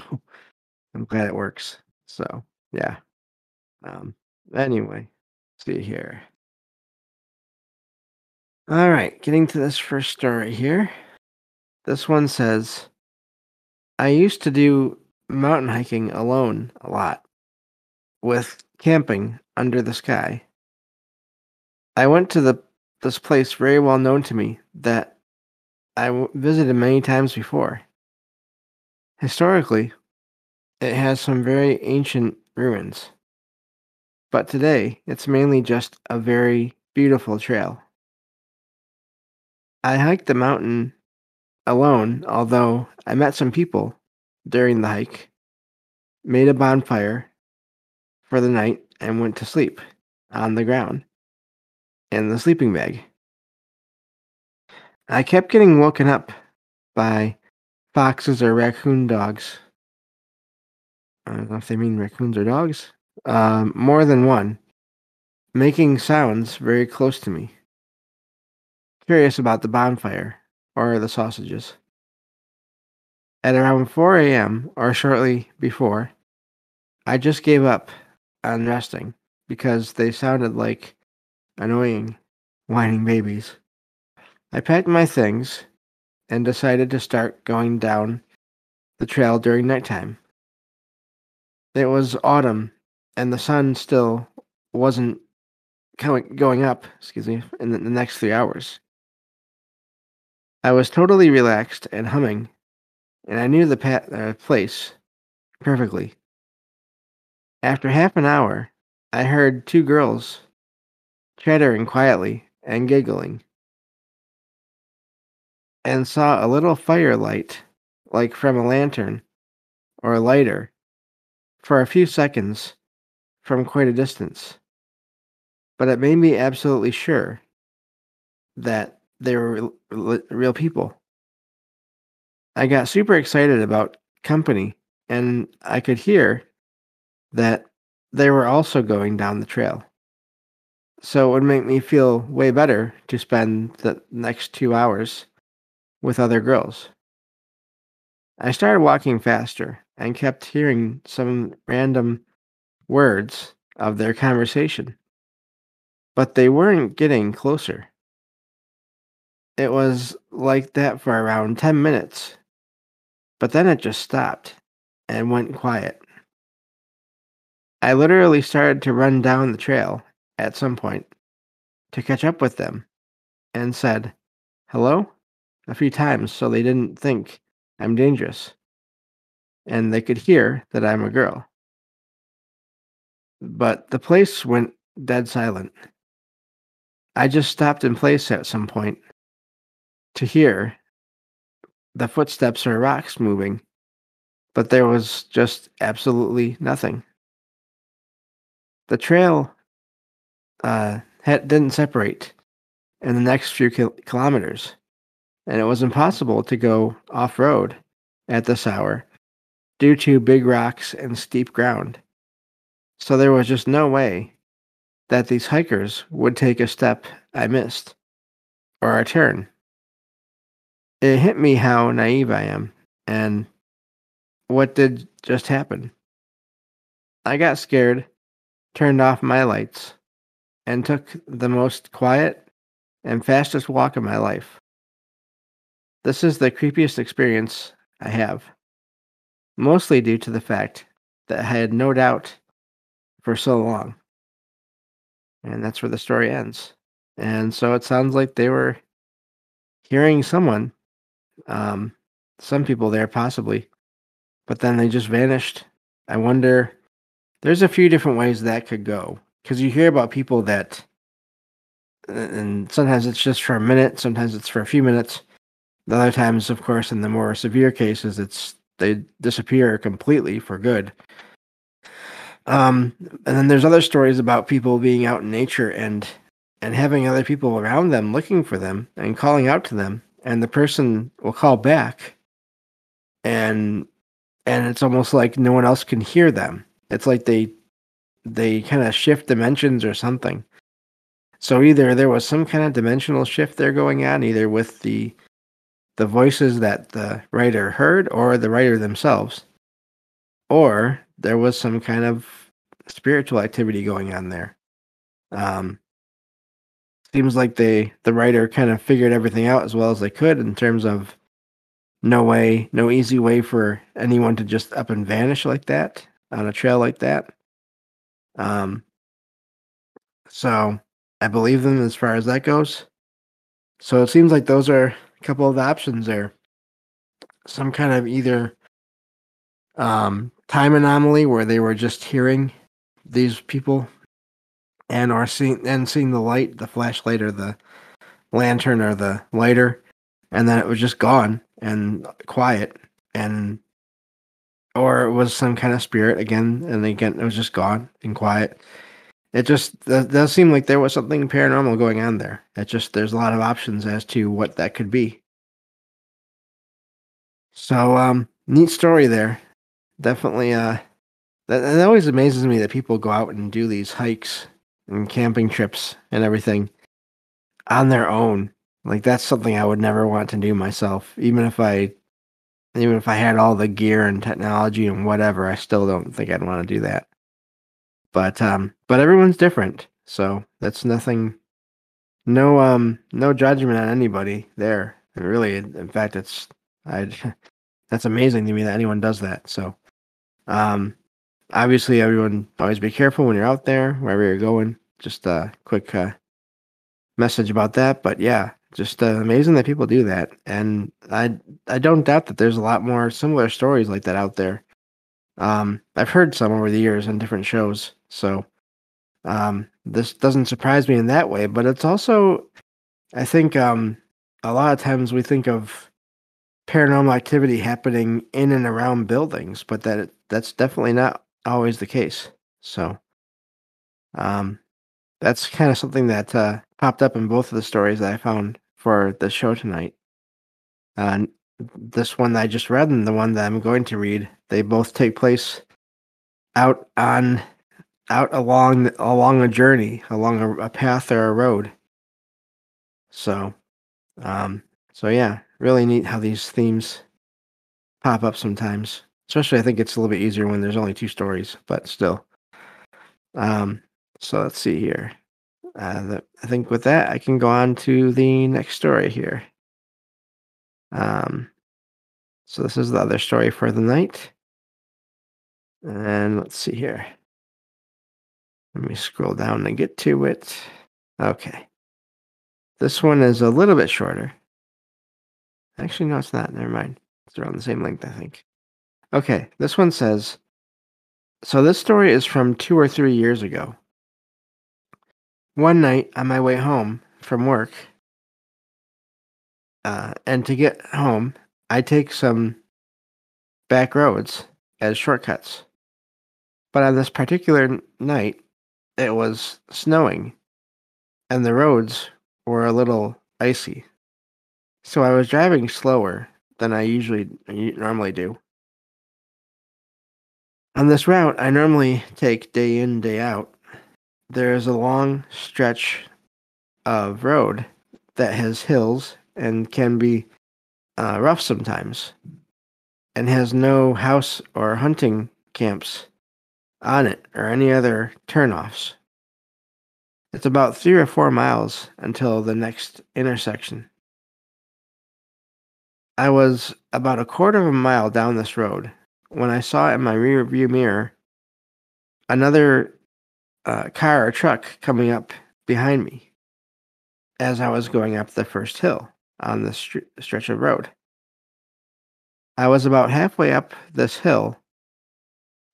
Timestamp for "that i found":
427.99-428.59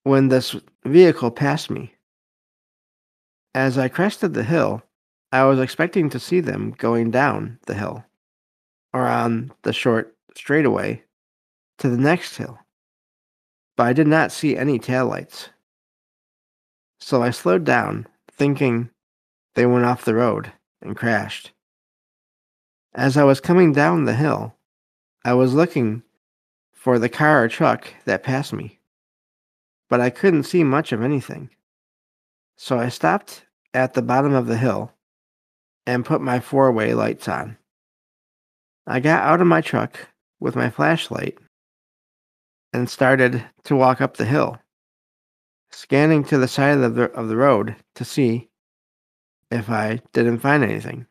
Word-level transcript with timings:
when 0.04 0.30
this 0.30 0.56
vehicle 0.86 1.32
passed 1.32 1.70
me. 1.70 1.94
As 3.54 3.78
I 3.78 3.90
crested 3.90 4.34
the 4.34 4.44
hill, 4.44 4.82
I 5.32 5.44
was 5.44 5.60
expecting 5.60 6.10
to 6.12 6.20
see 6.20 6.40
them 6.40 6.74
going 6.78 7.12
down 7.12 7.60
the 7.66 7.74
hill 7.74 8.06
or 8.94 9.08
on 9.08 9.52
the 9.64 9.74
short 9.74 10.16
straightaway 10.36 11.04
to 11.80 11.90
the 11.90 11.98
next 11.98 12.38
hill, 12.38 12.58
but 13.76 13.88
I 13.88 13.94
did 13.94 14.08
not 14.08 14.32
see 14.32 14.56
any 14.56 14.80
taillights. 14.80 15.50
So 17.00 17.22
I 17.24 17.32
slowed 17.32 17.64
down, 17.64 18.08
thinking 18.32 18.90
they 19.56 19.66
went 19.66 19.86
off 19.86 20.06
the 20.06 20.16
road 20.16 20.52
and 20.82 20.96
crashed. 20.96 21.52
As 22.94 23.18
I 23.18 23.24
was 23.24 23.40
coming 23.40 23.74
down 23.74 24.06
the 24.06 24.16
hill, 24.16 24.56
I 25.24 25.34
was 25.34 25.54
looking 25.54 26.04
for 26.74 27.00
the 27.00 27.10
car 27.10 27.44
or 27.44 27.48
truck 27.48 27.88
that 28.06 28.24
passed 28.24 28.54
me, 28.54 28.80
but 29.90 30.00
I 30.00 30.10
couldn't 30.10 30.44
see 30.44 30.64
much 30.64 30.92
of 30.92 31.02
anything. 31.02 31.50
So 32.56 32.80
I 32.80 32.90
stopped 32.90 33.44
at 33.74 33.94
the 33.94 34.02
bottom 34.02 34.34
of 34.34 34.48
the 34.48 34.58
hill 34.58 34.92
and 35.86 36.06
put 36.06 36.22
my 36.22 36.40
four 36.40 36.72
way 36.72 36.94
lights 36.94 37.28
on. 37.28 37.58
I 38.86 39.00
got 39.00 39.24
out 39.24 39.42
of 39.42 39.48
my 39.48 39.62
truck 39.62 40.00
with 40.40 40.56
my 40.56 40.70
flashlight 40.70 41.38
and 42.74 42.90
started 42.90 43.44
to 43.64 43.76
walk 43.76 44.02
up 44.02 44.18
the 44.18 44.26
hill, 44.26 44.60
scanning 45.72 46.24
to 46.26 46.38
the 46.38 46.48
side 46.48 46.78
of 46.78 46.96
the, 46.96 47.12
of 47.12 47.28
the 47.28 47.36
road 47.36 47.76
to 47.96 48.06
see 48.06 48.50
if 49.52 49.70
I 49.70 50.02
didn't 50.14 50.40
find 50.40 50.64
anything. 50.64 51.06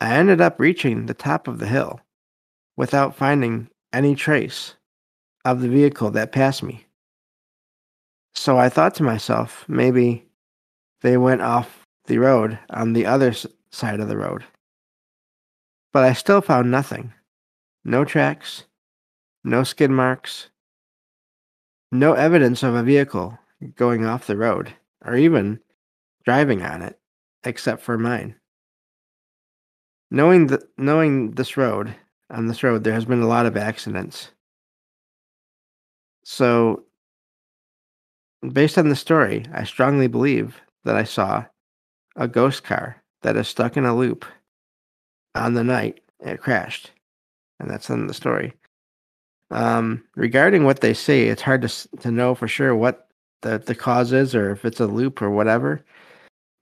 I 0.00 0.14
ended 0.14 0.40
up 0.40 0.60
reaching 0.60 1.06
the 1.06 1.14
top 1.14 1.48
of 1.48 1.58
the 1.58 1.66
hill 1.66 2.00
without 2.76 3.16
finding 3.16 3.68
any 3.92 4.14
trace 4.14 4.74
of 5.44 5.60
the 5.60 5.68
vehicle 5.68 6.10
that 6.12 6.32
passed 6.32 6.62
me. 6.62 6.86
So 8.34 8.58
I 8.58 8.68
thought 8.68 8.94
to 8.96 9.02
myself, 9.02 9.64
maybe 9.68 10.26
they 11.00 11.16
went 11.16 11.42
off 11.42 11.86
the 12.06 12.18
road 12.18 12.58
on 12.70 12.92
the 12.92 13.06
other 13.06 13.34
side 13.70 14.00
of 14.00 14.08
the 14.08 14.16
road. 14.16 14.44
But 15.92 16.04
I 16.04 16.12
still 16.12 16.40
found 16.40 16.70
nothing. 16.70 17.12
No 17.84 18.04
tracks, 18.04 18.64
no 19.42 19.64
skid 19.64 19.90
marks, 19.90 20.50
no 21.90 22.12
evidence 22.12 22.62
of 22.62 22.74
a 22.74 22.82
vehicle 22.82 23.38
going 23.76 24.04
off 24.04 24.26
the 24.26 24.36
road 24.36 24.74
or 25.04 25.16
even 25.16 25.60
driving 26.24 26.62
on 26.62 26.82
it, 26.82 26.98
except 27.44 27.82
for 27.82 27.96
mine. 27.96 28.34
Knowing 30.10 30.46
the, 30.46 30.66
knowing 30.76 31.32
this 31.32 31.56
road, 31.56 31.94
on 32.30 32.46
this 32.46 32.62
road, 32.62 32.84
there 32.84 32.94
has 32.94 33.04
been 33.04 33.22
a 33.22 33.28
lot 33.28 33.46
of 33.46 33.56
accidents. 33.56 34.30
So, 36.24 36.84
based 38.52 38.76
on 38.76 38.88
the 38.88 38.96
story, 38.96 39.46
I 39.52 39.64
strongly 39.64 40.08
believe 40.08 40.60
that 40.84 40.96
I 40.96 41.04
saw 41.04 41.44
a 42.16 42.28
ghost 42.28 42.64
car 42.64 43.02
that 43.22 43.36
is 43.36 43.48
stuck 43.48 43.76
in 43.76 43.84
a 43.84 43.96
loop 43.96 44.24
on 45.34 45.54
the 45.54 45.64
night 45.64 46.00
it 46.20 46.40
crashed 46.40 46.90
and 47.60 47.70
that's 47.70 47.90
in 47.90 48.06
the 48.06 48.14
story. 48.14 48.52
Um, 49.50 50.04
regarding 50.14 50.64
what 50.64 50.80
they 50.80 50.94
say, 50.94 51.28
it's 51.28 51.42
hard 51.42 51.62
to 51.62 51.98
to 51.98 52.10
know 52.10 52.34
for 52.34 52.48
sure 52.48 52.74
what 52.74 53.08
the 53.42 53.58
the 53.58 53.74
cause 53.74 54.12
is, 54.12 54.34
or 54.34 54.50
if 54.50 54.64
it's 54.64 54.80
a 54.80 54.86
loop 54.86 55.22
or 55.22 55.30
whatever. 55.30 55.84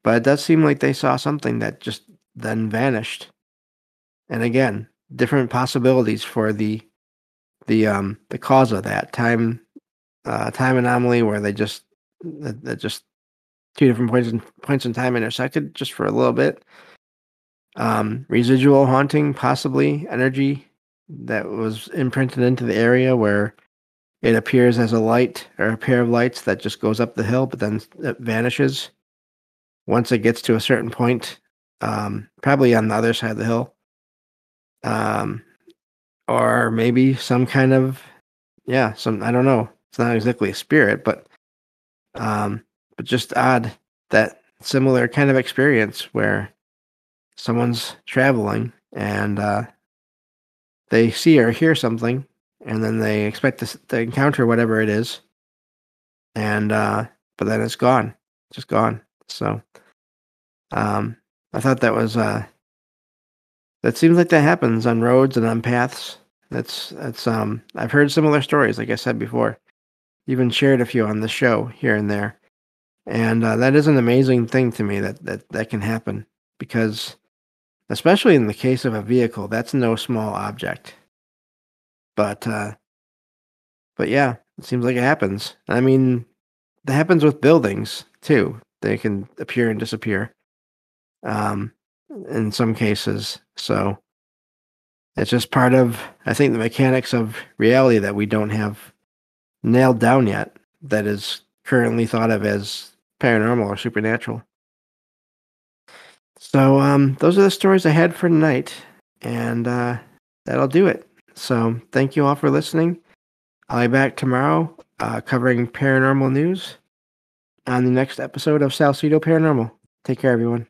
But 0.05 0.16
it 0.19 0.23
does 0.23 0.45
seem 0.45 0.62
like 0.64 0.81
they 0.81 0.93
saw 0.93 1.16
something 1.16 1.59
that 1.59 1.81
just 1.81 2.02
then 2.37 2.71
vanished. 2.71 3.28
And 4.28 4.43
again, 4.43 4.88
different 5.14 5.50
possibilities 5.50 6.23
for 6.23 6.52
the 6.52 6.81
the 7.66 7.87
um 7.87 8.19
the 8.31 8.38
cause 8.38 8.73
of 8.73 8.85
that 8.85 9.12
time 9.12 9.61
uh 10.25 10.50
time 10.52 10.76
anomaly 10.76 11.23
where 11.23 11.40
they 11.40 11.52
just 11.52 11.83
that, 12.23 12.78
just 12.78 13.05
two 13.76 13.88
different 13.88 14.11
points 14.11 14.28
in 14.28 14.40
points 14.62 14.87
in 14.87 14.93
time 14.93 15.16
intersected 15.16 15.75
just 15.75 15.93
for 15.93 16.07
a 16.07 16.12
little 16.12 16.33
bit. 16.33 16.64
Um, 17.76 18.25
residual 18.31 18.87
haunting, 18.87 19.35
possibly 19.35 20.07
energy 20.09 20.66
that 21.08 21.48
was 21.48 21.88
imprinted 21.88 22.42
into 22.42 22.64
the 22.64 22.75
area 22.75 23.16
where 23.16 23.54
it 24.22 24.34
appears 24.34 24.78
as 24.78 24.92
a 24.92 25.00
light 25.00 25.46
or 25.58 25.68
a 25.68 25.76
pair 25.76 26.00
of 26.00 26.08
lights 26.08 26.42
that 26.42 26.60
just 26.60 26.80
goes 26.80 27.00
up 27.00 27.14
the 27.14 27.22
hill, 27.22 27.46
but 27.46 27.60
then 27.60 27.80
it 28.02 28.18
vanishes 28.18 28.90
once 29.86 30.10
it 30.10 30.18
gets 30.18 30.42
to 30.42 30.56
a 30.56 30.60
certain 30.60 30.90
point, 30.90 31.38
um, 31.80 32.28
probably 32.42 32.75
on 32.75 32.88
the 32.88 32.94
other 32.94 33.14
side 33.14 33.32
of 33.32 33.36
the 33.36 33.44
hill. 33.44 33.75
Um, 34.82 35.42
or 36.28 36.70
maybe 36.70 37.14
some 37.14 37.46
kind 37.46 37.72
of, 37.72 38.02
yeah, 38.66 38.94
some, 38.94 39.22
I 39.22 39.30
don't 39.30 39.44
know. 39.44 39.68
It's 39.90 39.98
not 39.98 40.16
exactly 40.16 40.50
a 40.50 40.54
spirit, 40.54 41.04
but, 41.04 41.28
um, 42.14 42.64
but 42.96 43.06
just 43.06 43.36
odd 43.36 43.72
that 44.10 44.40
similar 44.60 45.06
kind 45.06 45.30
of 45.30 45.36
experience 45.36 46.12
where 46.14 46.52
someone's 47.36 47.94
traveling 48.06 48.72
and, 48.92 49.38
uh, 49.38 49.62
they 50.90 51.11
see 51.11 51.38
or 51.38 51.50
hear 51.50 51.75
something, 51.75 52.26
and 52.64 52.83
then 52.83 52.99
they 52.99 53.25
expect 53.25 53.61
to, 53.61 53.78
to 53.88 54.00
encounter 54.00 54.47
whatever 54.47 54.81
it 54.81 54.88
is, 54.88 55.21
and 56.35 56.73
uh, 56.73 57.07
but 57.38 57.47
then 57.47 57.61
it's 57.61 57.76
gone, 57.76 58.14
just 58.52 58.69
gone. 58.69 59.00
So, 59.28 59.61
um, 60.73 61.16
I 61.52 61.61
thought 61.61 61.81
that 61.81 61.95
was 61.95 62.16
uh, 62.16 62.45
that 63.83 63.97
seems 63.97 64.16
like 64.16 64.28
that 64.28 64.43
happens 64.43 64.87
on 64.87 65.00
roads 65.00 65.37
and 65.37 65.47
on 65.47 65.62
paths. 65.62 66.19
That's 66.50 66.90
that's 66.90 67.26
um, 67.26 67.62
I've 67.75 67.93
heard 67.93 68.12
similar 68.12 68.43
stories, 68.43 68.78
like 68.78 68.90
I 68.90 68.97
said 68.97 69.19
before, 69.19 69.59
even 70.26 70.50
shared 70.50 70.81
a 70.81 70.87
few 70.87 71.05
on 71.07 71.21
the 71.21 71.28
show 71.28 71.66
here 71.66 71.97
and 71.97 72.11
there, 72.11 72.38
and 73.07 73.45
uh, 73.45 73.57
that 73.57 73.75
is 73.75 73.87
an 73.87 73.99
amazing 73.99 74.47
thing 74.47 74.71
to 74.73 74.85
me 74.85 75.00
that 75.00 75.25
that 75.25 75.49
that 75.50 75.71
can 75.71 75.81
happen 75.81 76.26
because 76.59 77.16
especially 77.88 78.35
in 78.35 78.47
the 78.47 78.55
case 78.55 78.85
of 78.85 78.95
a 78.95 79.02
vehicle. 79.02 79.49
That's 79.49 79.75
no 79.75 79.97
small 79.97 80.35
object. 80.35 80.95
But 82.16 82.47
uh, 82.47 82.73
but 83.97 84.09
yeah, 84.09 84.37
it 84.59 84.64
seems 84.64 84.85
like 84.85 84.97
it 84.97 85.00
happens. 85.00 85.57
I 85.69 85.81
mean, 85.81 86.25
that 86.85 86.95
happens 86.95 87.25
with 87.25 87.40
buildings 87.40 88.05
too. 88.21 88.61
They 88.83 88.99
can 88.99 89.28
appear 89.38 89.71
and 89.71 89.78
disappear. 89.78 90.33
Um, 91.23 91.73
in 92.28 92.52
some 92.52 92.75
cases, 92.75 93.40
so 93.57 93.99
it's 95.16 95.31
just 95.31 95.50
part 95.50 95.75
of 95.75 96.00
I 96.25 96.35
think 96.35 96.52
the 96.52 96.59
mechanics 96.59 97.12
of 97.12 97.37
reality 97.59 97.99
that 97.99 98.14
we 98.14 98.26
don't 98.26 98.50
have 98.50 98.93
nailed 99.62 99.99
down 99.99 100.26
yet. 100.26 100.57
That 100.83 101.07
is 101.07 101.43
currently 101.64 102.07
thought 102.07 102.31
of 102.31 102.45
as 102.45 102.93
paranormal 103.21 103.66
or 103.66 103.76
supernatural. 103.76 104.43
So 106.38 106.78
um, 106.81 107.16
those 107.21 107.38
are 107.38 107.43
the 107.43 107.50
stories 107.50 107.87
I 107.87 107.90
had 107.90 108.14
for 108.14 108.28
tonight, 108.28 108.75
and 109.23 109.66
uh, 109.66 109.99
that'll 110.45 110.69
do 110.69 110.87
it. 110.87 111.09
So 111.35 111.81
thank 111.93 112.16
you 112.16 112.25
all 112.26 112.35
for 112.35 112.50
listening. 112.50 112.99
I'll 113.69 113.87
be 113.87 113.93
back 113.93 114.16
tomorrow 114.16 114.75
uh, 115.00 115.21
covering 115.21 115.66
paranormal 115.66 116.33
news 116.33 116.76
on 117.66 117.85
the 117.85 117.90
next 117.90 118.21
episode 118.21 118.62
of 118.62 118.73
Salcido 118.73 119.21
Paranormal. 119.21 119.71
Take 120.05 120.21
care, 120.21 120.33
everyone. 120.33 120.66